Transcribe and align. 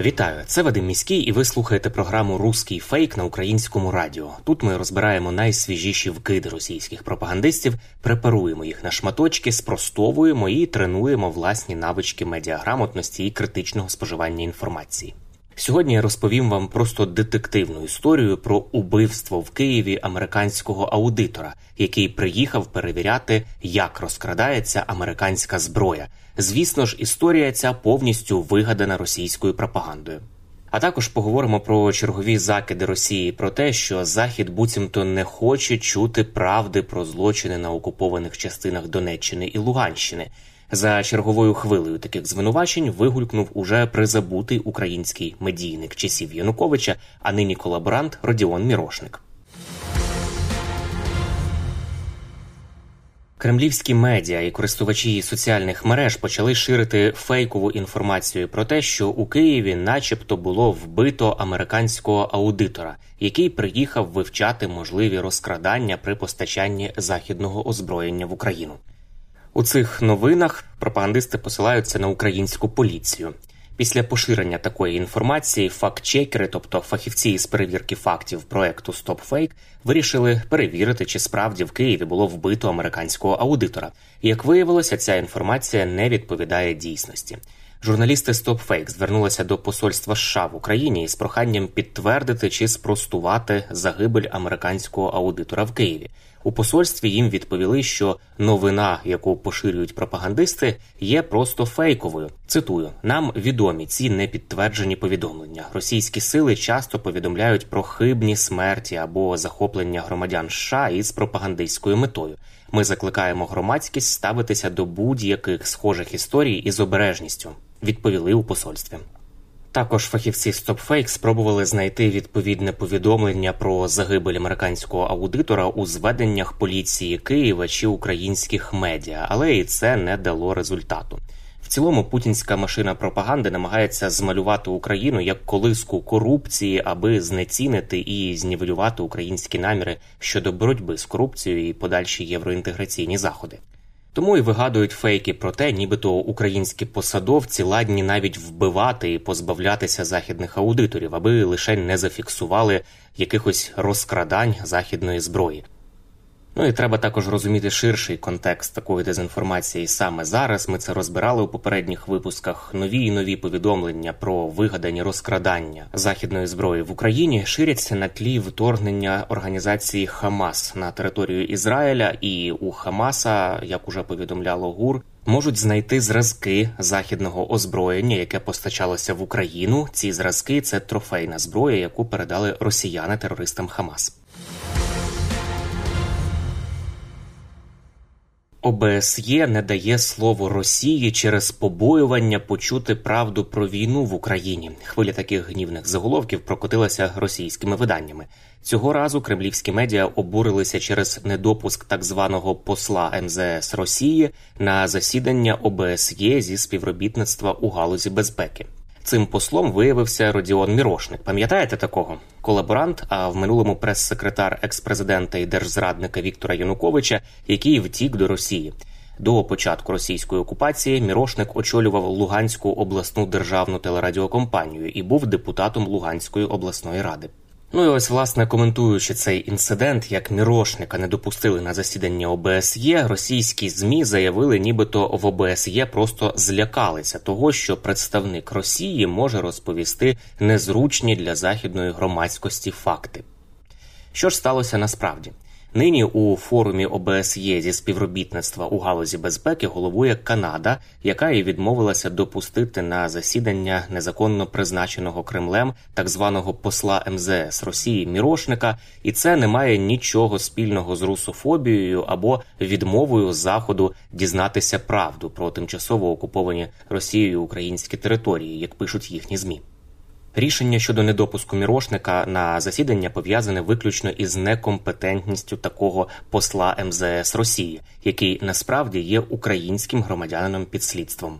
Вітаю, 0.00 0.42
це 0.46 0.62
Вадим 0.62 0.86
Міський, 0.86 1.20
і 1.20 1.32
ви 1.32 1.44
слухаєте 1.44 1.90
програму 1.90 2.38
Руський 2.38 2.78
фейк 2.78 3.16
на 3.16 3.24
українському 3.24 3.90
радіо. 3.90 4.30
Тут 4.44 4.62
ми 4.62 4.76
розбираємо 4.76 5.32
найсвіжіші 5.32 6.10
вкиди 6.10 6.48
російських 6.48 7.02
пропагандистів, 7.02 7.74
препаруємо 8.00 8.64
їх 8.64 8.84
на 8.84 8.90
шматочки, 8.90 9.52
спростовуємо 9.52 10.48
і 10.48 10.66
тренуємо 10.66 11.30
власні 11.30 11.74
навички 11.74 12.24
медіаграмотності 12.24 13.26
і 13.26 13.30
критичного 13.30 13.88
споживання 13.88 14.44
інформації. 14.44 15.14
Сьогодні 15.54 15.94
я 15.94 16.02
розповім 16.02 16.50
вам 16.50 16.68
просто 16.68 17.06
детективну 17.06 17.84
історію 17.84 18.38
про 18.38 18.56
убивство 18.56 19.40
в 19.40 19.50
Києві 19.50 19.98
американського 20.02 20.84
аудитора, 20.84 21.54
який 21.78 22.08
приїхав 22.08 22.66
перевіряти, 22.66 23.42
як 23.62 24.00
розкрадається 24.00 24.84
американська 24.86 25.58
зброя. 25.58 26.08
Звісно 26.36 26.86
ж, 26.86 26.96
історія 26.98 27.52
ця 27.52 27.72
повністю 27.72 28.42
вигадана 28.42 28.96
російською 28.96 29.54
пропагандою. 29.54 30.20
А 30.70 30.80
також 30.80 31.08
поговоримо 31.08 31.60
про 31.60 31.92
чергові 31.92 32.38
закиди 32.38 32.84
Росії 32.84 33.32
про 33.32 33.50
те, 33.50 33.72
що 33.72 34.04
Захід 34.04 34.50
буцімто 34.50 35.04
не 35.04 35.24
хоче 35.24 35.78
чути 35.78 36.24
правди 36.24 36.82
про 36.82 37.04
злочини 37.04 37.58
на 37.58 37.72
окупованих 37.72 38.38
частинах 38.38 38.88
Донеччини 38.88 39.46
і 39.46 39.58
Луганщини. 39.58 40.30
За 40.72 41.02
черговою 41.02 41.54
хвилею 41.54 41.98
таких 41.98 42.26
звинувачень 42.26 42.90
вигулькнув 42.90 43.50
уже 43.54 43.86
призабутий 43.86 44.58
український 44.58 45.36
медійник 45.40 45.96
часів 45.96 46.34
Януковича, 46.34 46.96
а 47.22 47.32
нині 47.32 47.54
колаборант 47.54 48.18
Родіон 48.22 48.64
Мірошник. 48.64 49.20
Кремлівські 53.38 53.94
медіа 53.94 54.40
і 54.40 54.50
користувачі 54.50 55.22
соціальних 55.22 55.84
мереж 55.84 56.16
почали 56.16 56.54
ширити 56.54 57.12
фейкову 57.16 57.70
інформацію 57.70 58.48
про 58.48 58.64
те, 58.64 58.82
що 58.82 59.08
у 59.08 59.26
Києві, 59.26 59.74
начебто, 59.74 60.36
було 60.36 60.72
вбито 60.72 61.30
американського 61.30 62.22
аудитора, 62.32 62.96
який 63.20 63.48
приїхав 63.48 64.08
вивчати 64.08 64.68
можливі 64.68 65.18
розкрадання 65.18 65.96
при 65.96 66.14
постачанні 66.14 66.92
західного 66.96 67.68
озброєння 67.68 68.26
в 68.26 68.32
Україну. 68.32 68.74
У 69.52 69.62
цих 69.62 70.02
новинах 70.02 70.64
пропагандисти 70.78 71.38
посилаються 71.38 71.98
на 71.98 72.08
українську 72.08 72.68
поліцію. 72.68 73.34
Після 73.76 74.02
поширення 74.02 74.58
такої 74.58 74.96
інформації 74.96 75.68
факт-чекери, 75.68 76.46
тобто 76.46 76.80
фахівці 76.80 77.30
із 77.30 77.46
перевірки 77.46 77.94
фактів 77.94 78.42
проекту 78.42 78.92
StopFake, 78.92 79.50
вирішили 79.84 80.42
перевірити, 80.48 81.04
чи 81.04 81.18
справді 81.18 81.64
в 81.64 81.70
Києві 81.70 82.04
було 82.04 82.26
вбито 82.26 82.68
американського 82.68 83.34
аудитора. 83.34 83.92
Як 84.22 84.44
виявилося, 84.44 84.96
ця 84.96 85.16
інформація 85.16 85.86
не 85.86 86.08
відповідає 86.08 86.74
дійсності. 86.74 87.38
Журналісти 87.82 88.32
StopFake 88.32 88.90
звернулися 88.90 89.44
до 89.44 89.58
посольства 89.58 90.16
США 90.16 90.46
в 90.46 90.56
Україні 90.56 91.04
із 91.04 91.14
проханням 91.14 91.66
підтвердити 91.66 92.50
чи 92.50 92.68
спростувати 92.68 93.64
загибель 93.70 94.26
американського 94.30 95.08
аудитора 95.08 95.64
в 95.64 95.72
Києві. 95.72 96.10
У 96.44 96.52
посольстві 96.52 97.10
їм 97.10 97.30
відповіли, 97.30 97.82
що 97.82 98.16
новина, 98.38 99.00
яку 99.04 99.36
поширюють 99.36 99.94
пропагандисти, 99.94 100.76
є 101.00 101.22
просто 101.22 101.66
фейковою. 101.66 102.30
Цитую: 102.46 102.90
нам 103.02 103.32
відомі 103.36 103.86
ці 103.86 104.10
непідтверджені 104.10 104.96
повідомлення. 104.96 105.64
Російські 105.74 106.20
сили 106.20 106.56
часто 106.56 106.98
повідомляють 106.98 107.70
про 107.70 107.82
хибні 107.82 108.36
смерті 108.36 108.96
або 108.96 109.36
захоплення 109.36 110.00
громадян 110.00 110.50
США 110.50 110.88
із 110.88 111.12
пропагандистською 111.12 111.96
метою. 111.96 112.36
Ми 112.72 112.84
закликаємо 112.84 113.46
громадськість 113.46 114.12
ставитися 114.12 114.70
до 114.70 114.84
будь-яких 114.84 115.66
схожих 115.66 116.14
історій 116.14 116.54
із 116.54 116.80
обережністю. 116.80 117.50
Відповіли 117.82 118.34
у 118.34 118.42
посольстві. 118.42 118.96
Також 119.72 120.04
фахівці 120.04 120.50
StopFake 120.50 121.06
спробували 121.06 121.64
знайти 121.64 122.10
відповідне 122.10 122.72
повідомлення 122.72 123.52
про 123.52 123.88
загибель 123.88 124.34
американського 124.34 125.04
аудитора 125.04 125.66
у 125.66 125.86
зведеннях 125.86 126.52
поліції 126.52 127.18
Києва 127.18 127.68
чи 127.68 127.86
українських 127.86 128.72
медіа, 128.72 129.26
але 129.28 129.56
і 129.56 129.64
це 129.64 129.96
не 129.96 130.16
дало 130.16 130.54
результату. 130.54 131.18
В 131.62 131.68
цілому 131.68 132.04
путінська 132.04 132.56
машина 132.56 132.94
пропаганди 132.94 133.50
намагається 133.50 134.10
змалювати 134.10 134.70
Україну 134.70 135.20
як 135.20 135.46
колиску 135.46 136.02
корупції, 136.02 136.82
аби 136.84 137.20
знецінити 137.20 137.98
і 137.98 138.36
знівелювати 138.36 139.02
українські 139.02 139.58
наміри 139.58 139.96
щодо 140.18 140.52
боротьби 140.52 140.98
з 140.98 141.06
корупцією 141.06 141.68
і 141.68 141.72
подальші 141.72 142.24
євроінтеграційні 142.24 143.18
заходи. 143.18 143.58
Тому 144.12 144.36
і 144.36 144.40
вигадують 144.40 144.92
фейки 144.92 145.34
про 145.34 145.52
те, 145.52 145.72
нібито 145.72 146.12
українські 146.12 146.86
посадовці 146.86 147.62
ладні 147.62 148.02
навіть 148.02 148.38
вбивати 148.38 149.12
і 149.12 149.18
позбавлятися 149.18 150.04
західних 150.04 150.58
аудиторів, 150.58 151.14
аби 151.14 151.44
лише 151.44 151.76
не 151.76 151.98
зафіксували 151.98 152.80
якихось 153.16 153.72
розкрадань 153.76 154.54
західної 154.64 155.20
зброї. 155.20 155.64
Ну 156.56 156.66
і 156.66 156.72
треба 156.72 156.98
також 156.98 157.28
розуміти 157.28 157.70
ширший 157.70 158.16
контекст 158.16 158.74
такої 158.74 159.04
дезінформації 159.04 159.86
саме 159.86 160.24
зараз. 160.24 160.68
Ми 160.68 160.78
це 160.78 160.94
розбирали 160.94 161.42
у 161.42 161.48
попередніх 161.48 162.08
випусках. 162.08 162.70
Нові 162.74 163.04
і 163.04 163.10
нові 163.10 163.36
повідомлення 163.36 164.12
про 164.12 164.46
вигадані 164.46 165.02
розкрадання 165.02 165.86
західної 165.92 166.46
зброї 166.46 166.82
в 166.82 166.90
Україні 166.90 167.42
ширяться 167.46 167.94
на 167.94 168.08
тлі 168.08 168.38
вторгнення 168.38 169.24
організації 169.28 170.06
Хамас 170.06 170.74
на 170.76 170.90
територію 170.90 171.44
Ізраїля, 171.44 172.14
і 172.20 172.52
у 172.52 172.70
Хамаса, 172.70 173.62
як 173.62 173.88
уже 173.88 174.02
повідомляло 174.02 174.72
ГУР, 174.72 175.02
можуть 175.26 175.58
знайти 175.58 176.00
зразки 176.00 176.70
західного 176.78 177.52
озброєння, 177.52 178.16
яке 178.16 178.40
постачалося 178.40 179.14
в 179.14 179.22
Україну. 179.22 179.88
Ці 179.92 180.12
зразки 180.12 180.60
це 180.60 180.80
трофейна 180.80 181.38
зброя, 181.38 181.76
яку 181.76 182.04
передали 182.04 182.56
росіяни 182.60 183.16
терористам 183.16 183.68
Хамас. 183.68 184.16
ОБСЄ 188.62 189.46
не 189.46 189.62
дає 189.62 189.98
слово 189.98 190.48
Росії 190.48 191.12
через 191.12 191.50
побоювання 191.50 192.38
почути 192.38 192.94
правду 192.94 193.44
про 193.44 193.68
війну 193.68 194.04
в 194.04 194.14
Україні. 194.14 194.70
Хвиля 194.84 195.12
таких 195.12 195.50
гнівних 195.50 195.88
заголовків 195.88 196.40
прокотилася 196.40 197.12
російськими 197.16 197.76
виданнями. 197.76 198.26
Цього 198.62 198.92
разу 198.92 199.20
кремлівські 199.20 199.72
медіа 199.72 200.06
обурилися 200.06 200.80
через 200.80 201.20
недопуск 201.24 201.84
так 201.84 202.04
званого 202.04 202.54
посла 202.54 203.20
МЗС 203.22 203.74
Росії 203.74 204.30
на 204.58 204.88
засідання 204.88 205.54
ОБСЄ 205.54 206.40
зі 206.40 206.56
співробітництва 206.56 207.52
у 207.52 207.70
галузі 207.70 208.10
безпеки. 208.10 208.66
Цим 209.10 209.26
послом 209.26 209.72
виявився 209.72 210.32
Родіон 210.32 210.74
Мірошник. 210.74 211.22
Пам'ятаєте 211.22 211.76
такого? 211.76 212.16
Колаборант, 212.40 213.04
а 213.08 213.28
в 213.28 213.36
минулому 213.36 213.76
прес-секретар 213.76 214.58
екс-президента 214.62 215.38
і 215.38 215.46
держзрадника 215.46 216.20
Віктора 216.20 216.54
Януковича, 216.54 217.20
який 217.46 217.80
втік 217.80 218.16
до 218.16 218.28
Росії. 218.28 218.72
До 219.18 219.44
початку 219.44 219.92
російської 219.92 220.42
окупації 220.42 221.00
Мірошник 221.00 221.56
очолював 221.56 222.04
Луганську 222.04 222.70
обласну 222.70 223.26
державну 223.26 223.78
телерадіокомпанію 223.78 224.88
і 224.88 225.02
був 225.02 225.26
депутатом 225.26 225.86
Луганської 225.86 226.46
обласної 226.46 227.02
ради. 227.02 227.28
Ну 227.72 227.84
і 227.84 227.88
ось, 227.88 228.10
власне, 228.10 228.46
коментуючи 228.46 229.14
цей 229.14 229.50
інцидент, 229.50 230.12
як 230.12 230.30
мірошника 230.30 230.98
не 230.98 231.08
допустили 231.08 231.60
на 231.60 231.74
засідання 231.74 232.28
ОБСЄ, 232.28 233.08
російські 233.08 233.70
змі 233.70 234.04
заявили, 234.04 234.58
нібито 234.58 235.08
в 235.08 235.26
ОБСЄ 235.26 235.86
просто 235.86 236.34
злякалися 236.36 237.18
того, 237.18 237.52
що 237.52 237.76
представник 237.76 238.52
Росії 238.52 239.06
може 239.06 239.40
розповісти 239.40 240.16
незручні 240.40 241.16
для 241.16 241.36
західної 241.36 241.92
громадськості 241.92 242.70
факти. 242.70 243.24
Що 244.12 244.30
ж 244.30 244.36
сталося 244.36 244.78
насправді? 244.78 245.32
Нині 245.74 246.04
у 246.04 246.36
форумі 246.36 246.86
ОБСЄ 246.86 247.60
зі 247.60 247.72
співробітництва 247.72 248.66
у 248.66 248.78
галузі 248.78 249.18
безпеки 249.18 249.66
головує 249.66 250.16
Канада, 250.16 250.78
яка 251.02 251.30
і 251.30 251.42
відмовилася 251.42 252.10
допустити 252.10 252.82
на 252.82 253.08
засідання 253.08 253.84
незаконно 253.90 254.46
призначеного 254.46 255.22
Кремлем 255.22 255.74
так 255.94 256.08
званого 256.08 256.54
посла 256.54 257.04
МЗС 257.10 257.64
Росії 257.64 258.06
Мірошника, 258.06 258.78
і 259.02 259.12
це 259.12 259.36
не 259.36 259.46
має 259.46 259.78
нічого 259.78 260.38
спільного 260.38 260.96
з 260.96 261.02
русофобією 261.02 262.02
або 262.02 262.42
відмовою 262.60 263.32
заходу 263.32 263.92
дізнатися 264.12 264.78
правду 264.78 265.30
про 265.30 265.50
тимчасово 265.50 266.10
окуповані 266.10 266.68
Росією 266.88 267.42
українські 267.42 267.96
території, 267.96 268.58
як 268.58 268.74
пишуть 268.74 269.10
їхні 269.10 269.36
змі. 269.36 269.60
Рішення 270.34 270.78
щодо 270.78 271.02
недопуску 271.02 271.56
мірошника 271.56 272.24
на 272.28 272.60
засідання 272.60 273.10
пов'язане 273.10 273.60
виключно 273.60 274.10
із 274.10 274.36
некомпетентністю 274.36 275.56
такого 275.56 276.08
посла 276.30 276.76
МЗС 276.86 277.34
Росії, 277.34 277.80
який 278.04 278.38
насправді 278.42 279.00
є 279.00 279.20
українським 279.20 280.02
громадянином 280.02 280.64
під 280.64 280.82
слідством. 280.82 281.38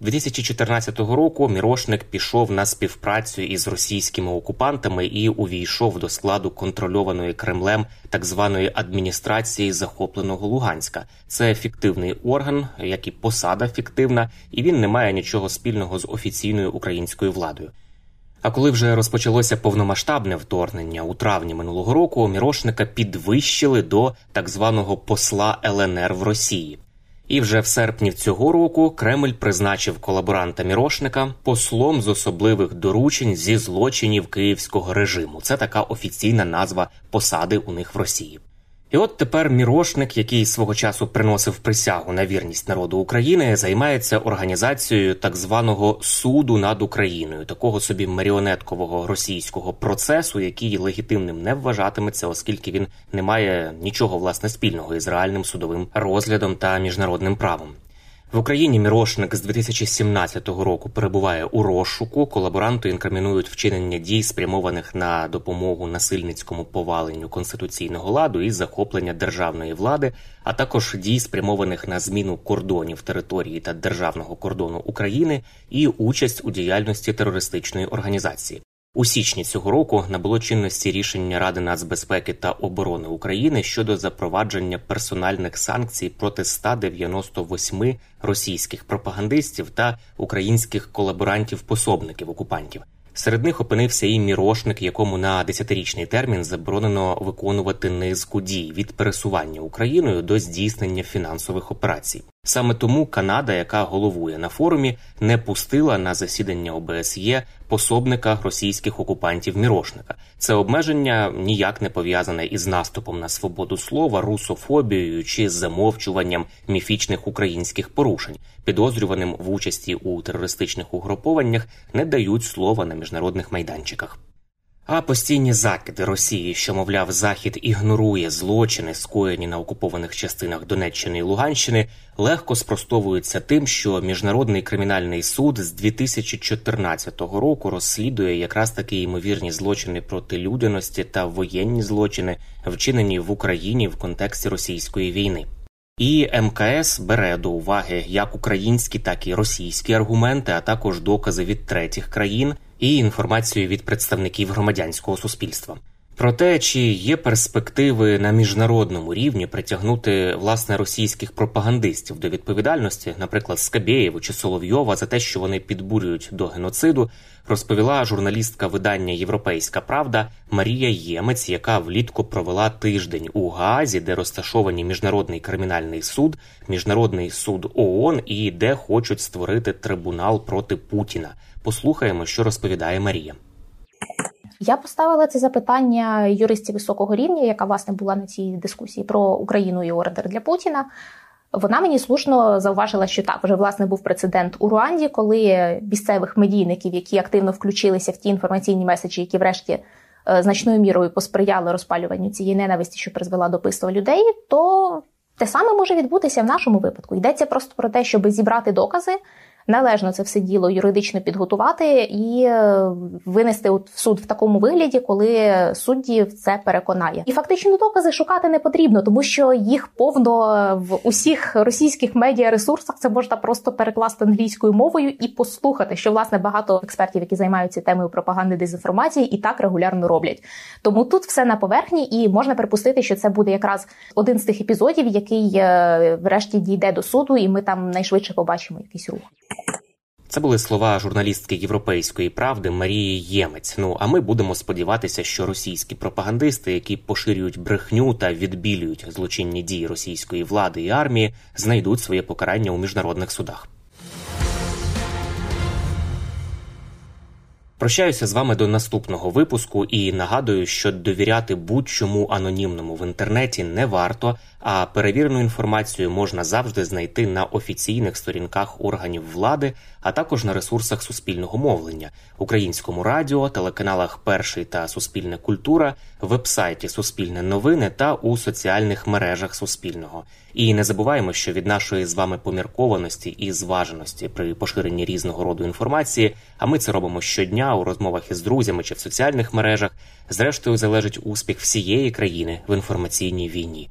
2014 0.00 0.98
року 0.98 1.48
Мірошник 1.48 2.04
пішов 2.04 2.50
на 2.50 2.66
співпрацю 2.66 3.42
із 3.42 3.68
російськими 3.68 4.32
окупантами 4.32 5.06
і 5.06 5.28
увійшов 5.28 5.98
до 5.98 6.08
складу 6.08 6.50
контрольованої 6.50 7.34
Кремлем 7.34 7.86
так 8.08 8.24
званої 8.24 8.72
адміністрації 8.74 9.72
захопленого 9.72 10.46
Луганська. 10.46 11.06
Це 11.26 11.54
фіктивний 11.54 12.12
орган, 12.12 12.68
як 12.78 13.06
і 13.06 13.10
посада 13.10 13.68
фіктивна, 13.68 14.30
і 14.50 14.62
він 14.62 14.80
не 14.80 14.88
має 14.88 15.12
нічого 15.12 15.48
спільного 15.48 15.98
з 15.98 16.06
офіційною 16.08 16.72
українською 16.72 17.32
владою. 17.32 17.70
А 18.42 18.50
коли 18.50 18.70
вже 18.70 18.94
розпочалося 18.94 19.56
повномасштабне 19.56 20.36
вторгнення 20.36 21.02
у 21.02 21.14
травні 21.14 21.54
минулого 21.54 21.94
року, 21.94 22.28
Мірошника 22.28 22.86
підвищили 22.86 23.82
до 23.82 24.14
так 24.32 24.48
званого 24.48 24.96
посла 24.96 25.58
ЛНР 25.64 26.14
в 26.14 26.22
Росії. 26.22 26.78
І 27.28 27.40
вже 27.40 27.60
в 27.60 27.66
серпні 27.66 28.12
цього 28.12 28.52
року 28.52 28.90
Кремль 28.90 29.32
призначив 29.32 29.98
колаборанта 29.98 30.62
Мірошника 30.62 31.34
послом 31.42 32.02
з 32.02 32.08
особливих 32.08 32.74
доручень 32.74 33.36
зі 33.36 33.56
злочинів 33.56 34.26
київського 34.26 34.94
режиму. 34.94 35.40
Це 35.42 35.56
така 35.56 35.82
офіційна 35.82 36.44
назва 36.44 36.88
посади 37.10 37.58
у 37.58 37.72
них 37.72 37.94
в 37.94 37.98
Росії. 37.98 38.40
І 38.90 38.96
от 38.96 39.16
тепер 39.16 39.50
мірошник, 39.50 40.16
який 40.16 40.46
свого 40.46 40.74
часу 40.74 41.06
приносив 41.06 41.58
присягу 41.58 42.12
на 42.12 42.26
вірність 42.26 42.68
народу 42.68 42.98
України, 42.98 43.56
займається 43.56 44.18
організацією 44.18 45.14
так 45.14 45.36
званого 45.36 45.98
суду 46.02 46.58
над 46.58 46.82
Україною, 46.82 47.44
такого 47.44 47.80
собі 47.80 48.06
маріонеткового 48.06 49.06
російського 49.06 49.72
процесу, 49.72 50.40
який 50.40 50.76
легітимним 50.76 51.42
не 51.42 51.54
вважатиметься, 51.54 52.26
оскільки 52.26 52.70
він 52.70 52.86
не 53.12 53.22
має 53.22 53.72
нічого 53.82 54.18
власне 54.18 54.48
спільного 54.48 54.94
із 54.94 55.08
реальним 55.08 55.44
судовим 55.44 55.86
розглядом 55.94 56.56
та 56.56 56.78
міжнародним 56.78 57.36
правом. 57.36 57.68
В 58.32 58.38
Україні 58.38 58.80
Мірошник 58.80 59.34
з 59.34 59.42
2017 59.42 60.48
року 60.48 60.88
перебуває 60.88 61.44
у 61.44 61.62
розшуку. 61.62 62.26
Колаборанту 62.26 62.88
інкримінують 62.88 63.48
вчинення 63.48 63.98
дій, 63.98 64.22
спрямованих 64.22 64.94
на 64.94 65.28
допомогу 65.28 65.86
насильницькому 65.86 66.64
поваленню 66.64 67.28
конституційного 67.28 68.10
ладу 68.10 68.40
і 68.40 68.50
захоплення 68.50 69.12
державної 69.12 69.74
влади, 69.74 70.12
а 70.44 70.52
також 70.52 70.96
дій, 70.98 71.20
спрямованих 71.20 71.88
на 71.88 72.00
зміну 72.00 72.36
кордонів 72.36 73.02
території 73.02 73.60
та 73.60 73.72
державного 73.72 74.36
кордону 74.36 74.78
України 74.78 75.42
і 75.70 75.86
участь 75.86 76.40
у 76.44 76.50
діяльності 76.50 77.12
терористичної 77.12 77.86
організації. 77.86 78.62
У 78.94 79.04
січні 79.04 79.44
цього 79.44 79.70
року 79.70 80.04
набуло 80.08 80.38
чинності 80.38 80.92
рішення 80.92 81.38
Ради 81.38 81.60
нацбезпеки 81.60 82.32
та 82.32 82.50
оборони 82.50 83.08
України 83.08 83.62
щодо 83.62 83.96
запровадження 83.96 84.78
персональних 84.78 85.58
санкцій 85.58 86.08
проти 86.08 86.44
198 86.44 87.96
російських 88.22 88.84
пропагандистів 88.84 89.70
та 89.70 89.98
українських 90.16 90.90
колаборантів-пособників 90.92 92.30
окупантів. 92.30 92.82
Серед 93.14 93.44
них 93.44 93.60
опинився 93.60 94.06
і 94.06 94.18
мірошник, 94.18 94.82
якому 94.82 95.18
на 95.18 95.44
десятирічний 95.44 96.06
термін 96.06 96.44
заборонено 96.44 97.18
виконувати 97.20 97.90
низку 97.90 98.40
дій 98.40 98.72
від 98.76 98.92
пересування 98.92 99.60
Україною 99.60 100.22
до 100.22 100.38
здійснення 100.38 101.02
фінансових 101.02 101.70
операцій. 101.70 102.22
Саме 102.50 102.74
тому 102.74 103.06
Канада, 103.06 103.52
яка 103.52 103.82
головує 103.82 104.38
на 104.38 104.48
форумі, 104.48 104.98
не 105.20 105.38
пустила 105.38 105.98
на 105.98 106.14
засідання 106.14 106.74
ОБСЄ 106.74 107.42
пособника 107.68 108.38
російських 108.42 109.00
окупантів 109.00 109.56
Мірошника. 109.56 110.14
Це 110.38 110.54
обмеження 110.54 111.32
ніяк 111.36 111.82
не 111.82 111.90
пов'язане 111.90 112.46
із 112.46 112.66
наступом 112.66 113.20
на 113.20 113.28
свободу 113.28 113.76
слова, 113.76 114.20
русофобією 114.20 115.24
чи 115.24 115.48
замовчуванням 115.48 116.46
міфічних 116.68 117.26
українських 117.26 117.88
порушень, 117.88 118.36
підозрюваним 118.64 119.36
в 119.38 119.50
участі 119.50 119.94
у 119.94 120.22
терористичних 120.22 120.94
угрупованнях, 120.94 121.66
не 121.92 122.04
дають 122.04 122.44
слова 122.44 122.84
на 122.84 122.94
міжнародних 122.94 123.52
майданчиках. 123.52 124.18
А 124.86 125.00
постійні 125.00 125.52
закиди 125.52 126.04
Росії, 126.04 126.54
що 126.54 126.74
мовляв, 126.74 127.12
Захід 127.12 127.58
ігнорує 127.62 128.30
злочини, 128.30 128.94
скоєні 128.94 129.46
на 129.46 129.58
окупованих 129.58 130.16
частинах 130.16 130.66
Донеччини 130.66 131.18
і 131.18 131.22
Луганщини, 131.22 131.88
легко 132.16 132.56
спростовуються 132.56 133.40
тим, 133.40 133.66
що 133.66 134.00
міжнародний 134.00 134.62
кримінальний 134.62 135.22
суд 135.22 135.58
з 135.58 135.72
2014 135.72 137.20
року 137.20 137.70
розслідує 137.70 138.36
якраз 138.36 138.70
такі 138.70 139.02
ймовірні 139.02 139.52
злочини 139.52 140.02
проти 140.02 140.38
людяності 140.38 141.04
та 141.04 141.24
воєнні 141.26 141.82
злочини, 141.82 142.36
вчинені 142.66 143.18
в 143.18 143.30
Україні 143.30 143.88
в 143.88 143.96
контексті 143.96 144.48
російської 144.48 145.12
війни. 145.12 145.46
І 145.98 146.28
МКС 146.42 147.00
бере 147.00 147.36
до 147.36 147.50
уваги 147.50 148.04
як 148.08 148.34
українські, 148.34 148.98
так 148.98 149.26
і 149.26 149.34
російські 149.34 149.92
аргументи, 149.92 150.52
а 150.52 150.60
також 150.60 151.00
докази 151.00 151.44
від 151.44 151.66
третіх 151.66 152.08
країн 152.08 152.54
і 152.80 152.96
інформацію 152.96 153.68
від 153.68 153.84
представників 153.84 154.50
громадянського 154.50 155.16
суспільства. 155.16 155.76
Про 156.20 156.32
те, 156.32 156.58
чи 156.58 156.80
є 156.80 157.16
перспективи 157.16 158.18
на 158.18 158.30
міжнародному 158.30 159.14
рівні 159.14 159.46
притягнути 159.46 160.34
власне 160.34 160.76
російських 160.76 161.32
пропагандистів 161.32 162.18
до 162.18 162.28
відповідальності, 162.28 163.14
наприклад, 163.18 163.58
Скабєєву 163.58 164.20
чи 164.20 164.32
Соловйова, 164.32 164.96
за 164.96 165.06
те, 165.06 165.20
що 165.20 165.40
вони 165.40 165.60
підбурюють 165.60 166.28
до 166.32 166.46
геноциду, 166.46 167.10
розповіла 167.48 168.04
журналістка 168.04 168.66
видання 168.66 169.12
Європейська 169.12 169.80
Правда 169.80 170.28
Марія 170.50 170.88
Ємець, 170.88 171.48
яка 171.48 171.78
влітку 171.78 172.24
провела 172.24 172.70
тиждень 172.70 173.28
у 173.32 173.48
Гаазі, 173.48 174.00
де 174.00 174.14
розташовані 174.14 174.84
міжнародний 174.84 175.40
кримінальний 175.40 176.02
суд, 176.02 176.36
міжнародний 176.68 177.30
суд 177.30 177.72
ООН 177.74 178.20
і 178.26 178.50
де 178.50 178.74
хочуть 178.74 179.20
створити 179.20 179.72
трибунал 179.72 180.46
проти 180.46 180.76
Путіна. 180.76 181.34
Послухаємо, 181.62 182.26
що 182.26 182.44
розповідає 182.44 183.00
Марія. 183.00 183.34
Я 184.62 184.76
поставила 184.76 185.26
це 185.26 185.38
запитання 185.38 186.26
юристі 186.26 186.72
високого 186.72 187.14
рівня, 187.14 187.42
яка 187.42 187.64
власне 187.64 187.94
була 187.94 188.16
на 188.16 188.26
цій 188.26 188.52
дискусії 188.62 189.04
про 189.04 189.20
Україну 189.20 189.84
і 189.84 189.92
ордер 189.92 190.28
для 190.28 190.40
Путіна. 190.40 190.84
Вона 191.52 191.80
мені 191.80 191.98
слушно 191.98 192.60
зауважила, 192.60 193.06
що 193.06 193.22
так 193.22 193.40
вже 193.42 193.54
власне 193.54 193.86
був 193.86 194.02
прецедент 194.02 194.56
у 194.58 194.68
Руанді, 194.68 195.08
коли 195.08 195.78
місцевих 195.82 196.36
медійників, 196.36 196.94
які 196.94 197.18
активно 197.18 197.52
включилися 197.52 198.12
в 198.12 198.16
ті 198.16 198.28
інформаційні 198.28 198.84
меседжі, 198.84 199.20
які 199.20 199.38
врешті 199.38 199.78
е, 200.28 200.42
значною 200.42 200.80
мірою 200.80 201.10
посприяли 201.10 201.72
розпалюванню 201.72 202.30
цієї 202.30 202.56
ненависті, 202.56 202.98
що 202.98 203.10
призвела 203.10 203.48
до 203.48 203.58
пиства 203.58 203.92
людей, 203.92 204.22
то 204.48 205.02
те 205.38 205.46
саме 205.46 205.74
може 205.74 205.94
відбутися 205.94 206.42
в 206.42 206.46
нашому 206.46 206.78
випадку. 206.78 207.14
Йдеться 207.14 207.46
просто 207.46 207.74
про 207.76 207.88
те, 207.88 208.04
щоб 208.04 208.30
зібрати 208.30 208.72
докази, 208.72 209.12
належно 209.66 210.12
це 210.12 210.22
все 210.22 210.40
діло 210.40 210.70
юридично 210.70 211.20
підготувати 211.20 212.02
і 212.02 212.42
е, 212.42 212.84
винести 213.24 213.70
в 213.70 213.82
суд 213.94 214.20
в 214.20 214.26
такому 214.26 214.58
вигляді, 214.58 215.00
коли 215.00 215.52
судді 215.74 216.24
це 216.24 216.60
переконає. 216.64 217.22
І 217.26 217.32
фактично 217.32 217.76
докази 217.76 218.12
шукати 218.12 218.48
не 218.48 218.58
потрібно, 218.58 219.02
тому 219.02 219.22
що 219.22 219.52
їх 219.52 219.86
повно 219.86 220.40
в 220.88 220.98
усіх 221.04 221.56
російських 221.56 222.14
медіаресурсах 222.14 222.96
це 222.98 223.08
можна 223.08 223.36
просто 223.36 223.72
перекласти 223.72 224.24
англійською 224.24 224.72
мовою 224.72 225.12
і 225.20 225.28
послухати, 225.28 225.96
що 225.96 226.10
власне 226.10 226.38
багато 226.38 226.80
експертів, 226.82 227.22
які 227.22 227.36
займаються 227.36 227.80
темою 227.80 228.08
пропаганди 228.08 228.56
дезінформації, 228.56 229.26
і 229.26 229.38
так 229.38 229.60
регулярно 229.60 230.08
роблять. 230.08 230.42
Тому 230.82 231.04
тут 231.04 231.22
все 231.22 231.44
на 231.44 231.56
поверхні, 231.56 232.08
і 232.10 232.28
можна 232.28 232.54
припустити, 232.54 233.02
що 233.02 233.16
це 233.16 233.28
буде 233.28 233.50
якраз 233.50 233.88
один 234.14 234.38
з 234.38 234.44
тих 234.44 234.60
епізодів, 234.60 235.06
який 235.06 235.52
е, 235.54 236.18
врешті 236.22 236.58
дійде 236.58 236.92
до 236.92 237.02
суду, 237.02 237.36
і 237.36 237.48
ми 237.48 237.62
там 237.62 237.90
найшвидше 237.90 238.34
побачимо 238.34 238.80
якийсь 238.80 239.08
рух. 239.08 239.20
Це 240.30 240.40
були 240.40 240.58
слова 240.58 240.98
журналістки 240.98 241.54
європейської 241.54 242.30
правди 242.30 242.70
Марії 242.70 243.20
Ємець. 243.20 243.74
Ну 243.78 243.96
а 244.00 244.06
ми 244.06 244.20
будемо 244.20 244.54
сподіватися, 244.54 245.24
що 245.24 245.46
російські 245.46 245.94
пропагандисти, 245.94 246.72
які 246.72 246.96
поширюють 246.96 247.58
брехню 247.58 248.14
та 248.14 248.32
відбілюють 248.32 249.06
злочинні 249.08 249.62
дії 249.62 249.86
російської 249.86 250.44
влади 250.44 250.82
і 250.82 250.90
армії, 250.90 251.34
знайдуть 251.56 252.00
своє 252.00 252.22
покарання 252.22 252.70
у 252.70 252.78
міжнародних 252.78 253.30
судах. 253.30 253.68
Прощаюся 257.78 258.26
з 258.26 258.32
вами 258.32 258.56
до 258.56 258.68
наступного 258.68 259.30
випуску 259.30 259.84
і 259.84 260.12
нагадую, 260.12 260.66
що 260.66 260.92
довіряти 260.92 261.54
будь-чому 261.54 262.28
анонімному 262.30 262.94
в 262.94 263.06
інтернеті 263.06 263.64
не 263.64 263.86
варто, 263.86 264.38
а 264.60 264.86
перевірену 264.86 265.40
інформацію 265.40 266.10
можна 266.10 266.44
завжди 266.44 266.84
знайти 266.84 267.26
на 267.26 267.44
офіційних 267.44 268.16
сторінках 268.16 268.80
органів 268.80 269.32
влади 269.32 269.72
а 270.00 270.12
також 270.12 270.44
на 270.44 270.52
ресурсах 270.52 271.02
суспільного 271.02 271.58
мовлення, 271.58 272.10
українському 272.38 273.02
радіо, 273.02 273.48
телеканалах 273.48 274.18
Перший 274.18 274.64
та 274.64 274.88
Суспільне 274.88 275.36
культура, 275.36 275.94
вебсайті 276.20 276.88
Суспільне 276.88 277.42
новини 277.42 277.90
та 277.96 278.14
у 278.14 278.36
соціальних 278.36 279.06
мережах 279.06 279.54
Суспільного. 279.54 280.24
І 280.54 280.74
не 280.74 280.84
забуваємо, 280.84 281.32
що 281.32 281.52
від 281.52 281.66
нашої 281.66 282.06
з 282.06 282.14
вами 282.14 282.38
поміркованості 282.38 283.30
і 283.30 283.52
зваженості 283.52 284.28
при 284.28 284.54
поширенні 284.54 285.04
різного 285.04 285.44
роду 285.44 285.64
інформації, 285.64 286.36
а 286.58 286.66
ми 286.66 286.78
це 286.78 286.92
робимо 286.92 287.20
щодня 287.20 287.76
у 287.76 287.84
розмовах 287.84 288.30
із 288.30 288.42
друзями 288.42 288.82
чи 288.82 288.94
в 288.94 288.98
соціальних 288.98 289.54
мережах. 289.54 289.90
Зрештою 290.30 290.76
залежить 290.76 291.18
успіх 291.22 291.60
всієї 291.60 292.10
країни 292.10 292.60
в 292.68 292.74
інформаційній 292.74 293.48
війні. 293.48 293.90